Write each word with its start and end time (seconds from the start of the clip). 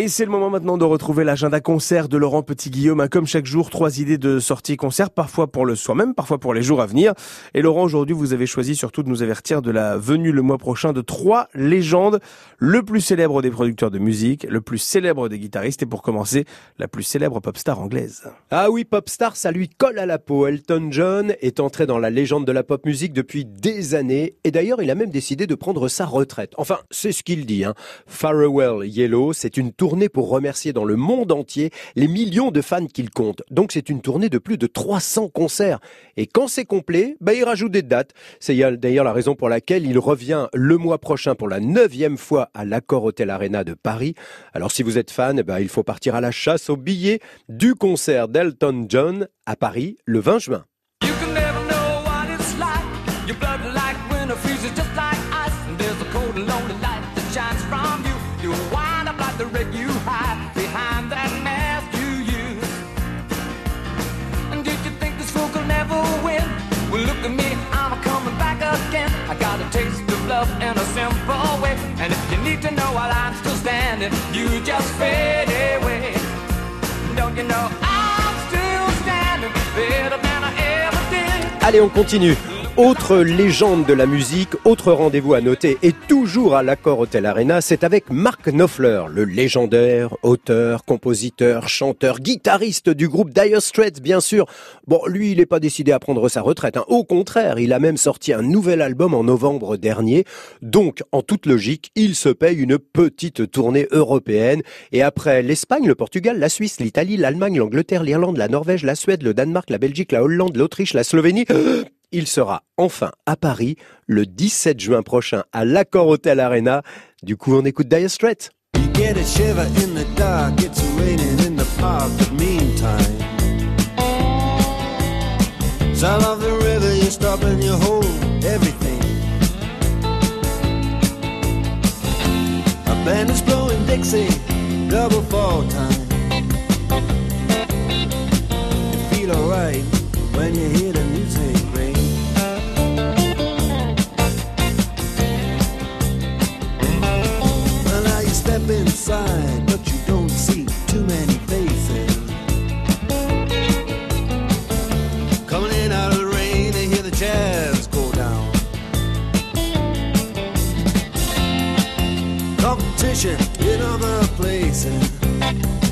Et 0.00 0.08
c'est 0.08 0.24
le 0.24 0.30
moment 0.30 0.48
maintenant 0.48 0.78
de 0.78 0.84
retrouver 0.86 1.24
l'agenda 1.24 1.60
concert 1.60 2.08
de 2.08 2.16
Laurent 2.16 2.42
Petit-Guillaume. 2.42 3.06
Comme 3.10 3.26
chaque 3.26 3.44
jour, 3.44 3.68
trois 3.68 4.00
idées 4.00 4.16
de 4.16 4.38
sortie 4.38 4.78
concert, 4.78 5.10
parfois 5.10 5.52
pour 5.52 5.66
le 5.66 5.74
soi-même, 5.74 6.14
parfois 6.14 6.38
pour 6.38 6.54
les 6.54 6.62
jours 6.62 6.80
à 6.80 6.86
venir. 6.86 7.12
Et 7.52 7.60
Laurent, 7.60 7.82
aujourd'hui, 7.82 8.16
vous 8.16 8.32
avez 8.32 8.46
choisi 8.46 8.74
surtout 8.74 9.02
de 9.02 9.10
nous 9.10 9.22
avertir 9.22 9.60
de 9.60 9.70
la 9.70 9.98
venue 9.98 10.32
le 10.32 10.40
mois 10.40 10.56
prochain 10.56 10.94
de 10.94 11.02
trois 11.02 11.48
légendes. 11.52 12.18
Le 12.56 12.82
plus 12.82 13.02
célèbre 13.02 13.42
des 13.42 13.50
producteurs 13.50 13.90
de 13.90 13.98
musique, 13.98 14.44
le 14.44 14.62
plus 14.62 14.78
célèbre 14.78 15.28
des 15.28 15.38
guitaristes 15.38 15.82
et 15.82 15.86
pour 15.86 16.00
commencer, 16.00 16.46
la 16.78 16.88
plus 16.88 17.02
célèbre 17.02 17.40
pop 17.40 17.58
star 17.58 17.78
anglaise. 17.78 18.22
Ah 18.50 18.70
oui, 18.70 18.86
pop 18.86 19.06
star, 19.06 19.36
ça 19.36 19.52
lui 19.52 19.68
colle 19.68 19.98
à 19.98 20.06
la 20.06 20.18
peau. 20.18 20.46
Elton 20.46 20.88
John 20.90 21.34
est 21.42 21.60
entré 21.60 21.84
dans 21.84 21.98
la 21.98 22.08
légende 22.08 22.46
de 22.46 22.52
la 22.52 22.62
pop 22.62 22.86
musique 22.86 23.12
depuis 23.12 23.44
des 23.44 23.94
années. 23.94 24.36
Et 24.44 24.50
d'ailleurs, 24.50 24.82
il 24.82 24.90
a 24.90 24.94
même 24.94 25.10
décidé 25.10 25.46
de 25.46 25.54
prendre 25.54 25.88
sa 25.88 26.06
retraite. 26.06 26.54
Enfin, 26.56 26.78
c'est 26.90 27.12
ce 27.12 27.22
qu'il 27.22 27.44
dit. 27.44 27.64
Hein. 27.64 27.74
Farewell 28.06 28.88
Yellow, 28.88 29.34
c'est 29.34 29.58
une 29.58 29.74
pour 30.08 30.28
remercier 30.28 30.72
dans 30.72 30.84
le 30.84 30.96
monde 30.96 31.32
entier 31.32 31.70
les 31.96 32.08
millions 32.08 32.50
de 32.50 32.60
fans 32.60 32.86
qu'il 32.86 33.10
compte. 33.10 33.42
Donc 33.50 33.72
c'est 33.72 33.88
une 33.88 34.00
tournée 34.00 34.28
de 34.28 34.38
plus 34.38 34.58
de 34.58 34.66
300 34.66 35.28
concerts. 35.28 35.80
Et 36.16 36.26
quand 36.26 36.48
c'est 36.48 36.64
complet, 36.64 37.16
bah, 37.20 37.34
il 37.34 37.44
rajoute 37.44 37.72
des 37.72 37.82
dates. 37.82 38.12
C'est 38.38 38.56
d'ailleurs 38.76 39.04
la 39.04 39.12
raison 39.12 39.34
pour 39.34 39.48
laquelle 39.48 39.86
il 39.86 39.98
revient 39.98 40.46
le 40.54 40.76
mois 40.76 40.98
prochain 40.98 41.34
pour 41.34 41.48
la 41.48 41.60
neuvième 41.60 42.16
fois 42.16 42.50
à 42.54 42.64
l'Accor 42.64 43.04
Hotel 43.04 43.30
Arena 43.30 43.64
de 43.64 43.74
Paris. 43.74 44.14
Alors 44.54 44.70
si 44.70 44.82
vous 44.82 44.98
êtes 44.98 45.10
fan, 45.10 45.42
bah, 45.42 45.60
il 45.60 45.68
faut 45.68 45.82
partir 45.82 46.14
à 46.14 46.20
la 46.20 46.30
chasse 46.30 46.70
aux 46.70 46.76
billets 46.76 47.20
du 47.48 47.74
concert 47.74 48.28
d'Elton 48.28 48.86
John 48.88 49.28
à 49.46 49.56
Paris 49.56 49.96
le 50.04 50.20
20 50.20 50.38
juin. 50.38 50.64
In 70.60 70.76
a 70.76 70.84
simple 70.94 71.62
way. 71.62 71.74
And 71.98 72.12
if 72.12 72.32
you 72.32 72.38
need 72.38 72.62
to 72.62 72.70
know 72.70 72.92
while 72.92 73.10
I'm 73.12 73.34
still 73.36 73.54
standing, 73.54 74.12
you 74.32 74.48
just 74.62 74.88
fade 74.94 75.48
away. 75.48 76.14
Don't 77.16 77.36
you 77.36 77.44
know 77.44 77.68
I'm 77.82 78.34
still 78.48 78.88
standing 79.02 79.52
better 79.74 80.16
than 80.16 80.44
I 80.44 80.52
ever 80.86 81.02
did? 81.10 81.62
Allez, 81.62 81.80
on 81.80 81.90
continue. 81.90 82.59
Autre 82.80 83.18
légende 83.18 83.84
de 83.84 83.92
la 83.92 84.06
musique, 84.06 84.54
autre 84.64 84.90
rendez-vous 84.90 85.34
à 85.34 85.42
noter 85.42 85.76
et 85.82 85.92
toujours 85.92 86.56
à 86.56 86.62
l'accord 86.62 86.98
Hotel 86.98 87.26
Arena, 87.26 87.60
c'est 87.60 87.84
avec 87.84 88.08
Mark 88.08 88.50
Knopfler, 88.50 89.02
le 89.10 89.24
légendaire 89.24 90.16
auteur, 90.22 90.86
compositeur, 90.86 91.68
chanteur, 91.68 92.20
guitariste 92.20 92.88
du 92.88 93.06
groupe 93.06 93.34
Dire 93.34 93.60
Straits, 93.60 94.00
bien 94.00 94.22
sûr. 94.22 94.46
Bon, 94.86 95.02
lui, 95.06 95.32
il 95.32 95.36
n'est 95.36 95.46
pas 95.46 95.60
décidé 95.60 95.92
à 95.92 95.98
prendre 95.98 96.26
sa 96.30 96.40
retraite. 96.40 96.78
Hein. 96.78 96.86
Au 96.88 97.04
contraire, 97.04 97.58
il 97.58 97.74
a 97.74 97.78
même 97.78 97.98
sorti 97.98 98.32
un 98.32 98.40
nouvel 98.40 98.80
album 98.80 99.12
en 99.12 99.24
novembre 99.24 99.76
dernier. 99.76 100.24
Donc, 100.62 101.02
en 101.12 101.20
toute 101.20 101.44
logique, 101.44 101.90
il 101.96 102.14
se 102.14 102.30
paye 102.30 102.56
une 102.56 102.78
petite 102.78 103.50
tournée 103.50 103.88
européenne. 103.90 104.62
Et 104.92 105.02
après 105.02 105.42
l'Espagne, 105.42 105.86
le 105.86 105.94
Portugal, 105.94 106.38
la 106.38 106.48
Suisse, 106.48 106.80
l'Italie, 106.80 107.18
l'Allemagne, 107.18 107.58
l'Angleterre, 107.58 108.04
l'Irlande, 108.04 108.38
la 108.38 108.48
Norvège, 108.48 108.84
la 108.84 108.94
Suède, 108.94 109.22
le 109.22 109.34
Danemark, 109.34 109.68
la 109.68 109.76
Belgique, 109.76 110.12
la 110.12 110.22
Hollande, 110.22 110.56
l'Autriche, 110.56 110.94
la 110.94 111.04
Slovénie, 111.04 111.44
il 112.12 112.26
sera 112.26 112.62
enfin 112.76 113.12
à 113.26 113.36
Paris 113.36 113.76
le 114.06 114.26
17 114.26 114.80
juin 114.80 115.02
prochain 115.02 115.44
à 115.52 115.64
l'Accor 115.64 116.08
Hotel 116.08 116.40
Arena. 116.40 116.82
Du 117.22 117.36
coup, 117.36 117.54
on 117.54 117.64
écoute 117.64 117.88
Dire 117.88 118.10
Straits. 118.10 118.50
Sound 126.00 126.24
of 126.24 126.40
the 126.40 126.50
river, 126.64 126.94
you 126.94 127.10
stop 127.10 127.42
and 127.42 127.62
you 127.62 127.72
hold 127.72 128.06
everything. 128.42 128.98
A 132.86 133.04
band 133.04 133.28
is 133.28 133.42
blowing 133.42 133.84
Dixie, 133.84 134.30
double 134.88 135.20
fall 135.24 135.62
time. 135.68 136.09
Competition 163.00 163.40
in 163.60 163.80
other 163.80 164.26
places. 164.36 165.89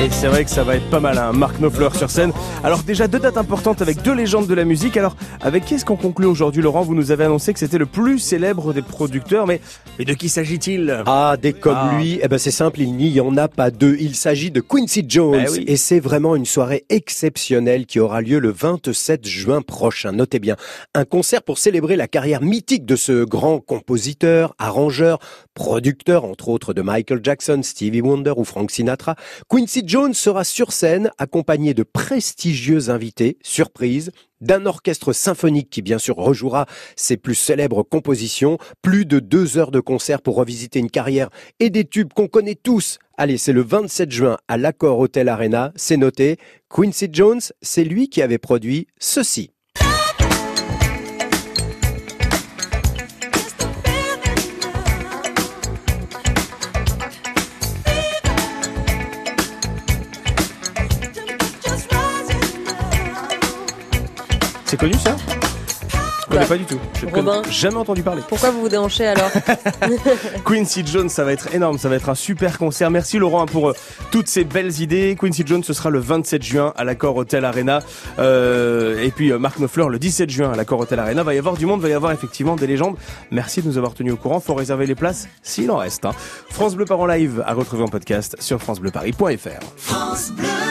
Et 0.00 0.10
c'est 0.10 0.28
vrai 0.28 0.44
que 0.44 0.50
ça 0.50 0.62
va 0.62 0.76
être 0.76 0.88
pas 0.90 1.00
mal, 1.00 1.18
hein, 1.18 1.32
Marc 1.32 1.58
Knopfler 1.58 1.88
sur 1.92 2.08
scène. 2.08 2.30
Alors 2.62 2.84
déjà 2.84 3.08
deux 3.08 3.18
dates 3.18 3.36
importantes 3.36 3.82
avec 3.82 4.00
deux 4.02 4.14
légendes 4.14 4.46
de 4.46 4.54
la 4.54 4.64
musique. 4.64 4.96
Alors 4.96 5.16
avec 5.40 5.64
qui 5.64 5.74
est-ce 5.74 5.84
qu'on 5.84 5.96
conclut 5.96 6.26
aujourd'hui 6.26 6.62
Laurent? 6.62 6.82
Vous 6.82 6.94
nous 6.94 7.10
avez 7.10 7.24
annoncé 7.24 7.52
que 7.52 7.58
c'était 7.58 7.78
le 7.78 7.86
plus 7.86 8.20
célèbre 8.20 8.72
des 8.72 8.82
producteurs, 8.82 9.48
mais, 9.48 9.60
mais 9.98 10.04
de 10.04 10.14
qui 10.14 10.28
s'agit-il? 10.28 11.02
Ah, 11.06 11.36
des 11.40 11.52
comme 11.52 11.76
ah. 11.76 11.96
lui, 11.98 12.20
eh 12.22 12.28
ben 12.28 12.38
c'est 12.38 12.52
simple, 12.52 12.80
il 12.80 12.94
n'y 12.94 13.18
en 13.18 13.36
a 13.36 13.48
pas 13.48 13.72
deux. 13.72 13.96
Il 13.98 14.14
s'agit 14.14 14.52
de 14.52 14.60
Quincy 14.60 15.04
Jones 15.08 15.32
ben 15.32 15.64
et 15.66 15.76
c'est 15.76 15.98
vraiment 15.98 16.36
une 16.36 16.46
soirée 16.46 16.84
exceptionnelle 16.90 17.84
qui 17.84 17.98
aura 17.98 18.20
lieu 18.20 18.38
le 18.38 18.52
27 18.52 19.26
juin 19.26 19.62
prochain. 19.62 20.12
Notez 20.12 20.38
bien, 20.38 20.54
un 20.94 21.06
concert 21.06 21.42
pour 21.42 21.58
célébrer 21.58 21.96
la 21.96 22.06
carrière 22.06 22.40
mythique 22.40 22.86
de 22.86 22.94
ce 22.94 23.24
grand 23.24 23.58
compositeur, 23.58 24.54
arrangeur, 24.58 25.18
producteur 25.54 26.24
entre 26.24 26.50
autres 26.50 26.72
de 26.72 26.82
Michael 26.82 27.18
Jackson, 27.20 27.62
Stevie 27.64 28.00
Wonder 28.00 28.34
ou 28.36 28.44
Frank 28.44 28.70
Sinatra. 28.70 29.16
Quincy 29.48 29.87
Jones 29.88 30.12
sera 30.12 30.44
sur 30.44 30.72
scène 30.72 31.10
accompagné 31.16 31.72
de 31.72 31.82
prestigieux 31.82 32.90
invités, 32.90 33.38
surprise, 33.42 34.10
d'un 34.42 34.66
orchestre 34.66 35.14
symphonique 35.14 35.70
qui 35.70 35.80
bien 35.80 35.98
sûr 35.98 36.16
rejouera 36.16 36.66
ses 36.94 37.16
plus 37.16 37.34
célèbres 37.34 37.82
compositions, 37.82 38.58
plus 38.82 39.06
de 39.06 39.18
deux 39.18 39.56
heures 39.56 39.70
de 39.70 39.80
concert 39.80 40.20
pour 40.20 40.36
revisiter 40.36 40.78
une 40.78 40.90
carrière 40.90 41.30
et 41.58 41.70
des 41.70 41.86
tubes 41.86 42.12
qu'on 42.12 42.28
connaît 42.28 42.54
tous. 42.54 42.98
Allez, 43.16 43.38
c'est 43.38 43.54
le 43.54 43.62
27 43.62 44.10
juin 44.10 44.36
à 44.46 44.58
l'Accor 44.58 44.98
Hotel 44.98 45.26
Arena, 45.26 45.72
c'est 45.74 45.96
noté. 45.96 46.36
Quincy 46.68 47.08
Jones, 47.10 47.40
c'est 47.62 47.84
lui 47.84 48.10
qui 48.10 48.20
avait 48.20 48.36
produit 48.36 48.88
ceci. 48.98 49.52
C'est 64.68 64.76
connu 64.76 64.92
ça? 65.02 65.16
Je 66.20 66.34
connais 66.34 66.44
pas 66.46 66.58
du 66.58 66.64
tout. 66.66 66.78
Je 67.00 67.06
Robin, 67.06 67.40
jamais 67.48 67.78
entendu 67.78 68.02
parler. 68.02 68.20
Pourquoi 68.28 68.50
vous 68.50 68.60
vous 68.60 68.68
déhanchez 68.68 69.06
alors? 69.06 69.30
Quincy 70.44 70.84
Jones, 70.86 71.08
ça 71.08 71.24
va 71.24 71.32
être 71.32 71.54
énorme, 71.54 71.78
ça 71.78 71.88
va 71.88 71.96
être 71.96 72.10
un 72.10 72.14
super 72.14 72.58
concert. 72.58 72.90
Merci 72.90 73.18
Laurent 73.18 73.46
pour 73.46 73.70
euh, 73.70 73.74
toutes 74.10 74.28
ces 74.28 74.44
belles 74.44 74.82
idées. 74.82 75.16
Quincy 75.18 75.42
Jones, 75.46 75.64
ce 75.64 75.72
sera 75.72 75.88
le 75.88 76.00
27 76.00 76.42
juin 76.42 76.74
à 76.76 76.84
l'accord 76.84 77.16
Hotel 77.16 77.46
Arena. 77.46 77.80
Euh, 78.18 79.02
et 79.02 79.10
puis 79.10 79.32
euh, 79.32 79.38
Marc 79.38 79.56
Knopfler 79.58 79.86
le 79.88 79.98
17 79.98 80.28
juin 80.28 80.52
à 80.52 80.56
l'accord 80.56 80.80
Hotel 80.80 80.98
Arena. 80.98 81.22
Va 81.22 81.34
y 81.34 81.38
avoir 81.38 81.56
du 81.56 81.64
monde, 81.64 81.80
va 81.80 81.88
y 81.88 81.94
avoir 81.94 82.12
effectivement 82.12 82.56
des 82.56 82.66
légendes. 82.66 82.96
Merci 83.30 83.62
de 83.62 83.68
nous 83.68 83.78
avoir 83.78 83.94
tenus 83.94 84.12
au 84.12 84.16
courant. 84.18 84.38
Faut 84.38 84.52
réserver 84.52 84.84
les 84.84 84.94
places 84.94 85.28
s'il 85.42 85.70
en 85.70 85.78
reste. 85.78 86.04
Hein. 86.04 86.12
France 86.50 86.74
Bleu 86.74 86.84
par 86.84 87.00
en 87.00 87.06
live 87.06 87.42
à 87.46 87.54
retrouver 87.54 87.84
en 87.84 87.88
podcast 87.88 88.36
sur 88.38 88.60
francebleuparis.fr. 88.60 89.64
France 89.78 90.32
Bleu. 90.32 90.67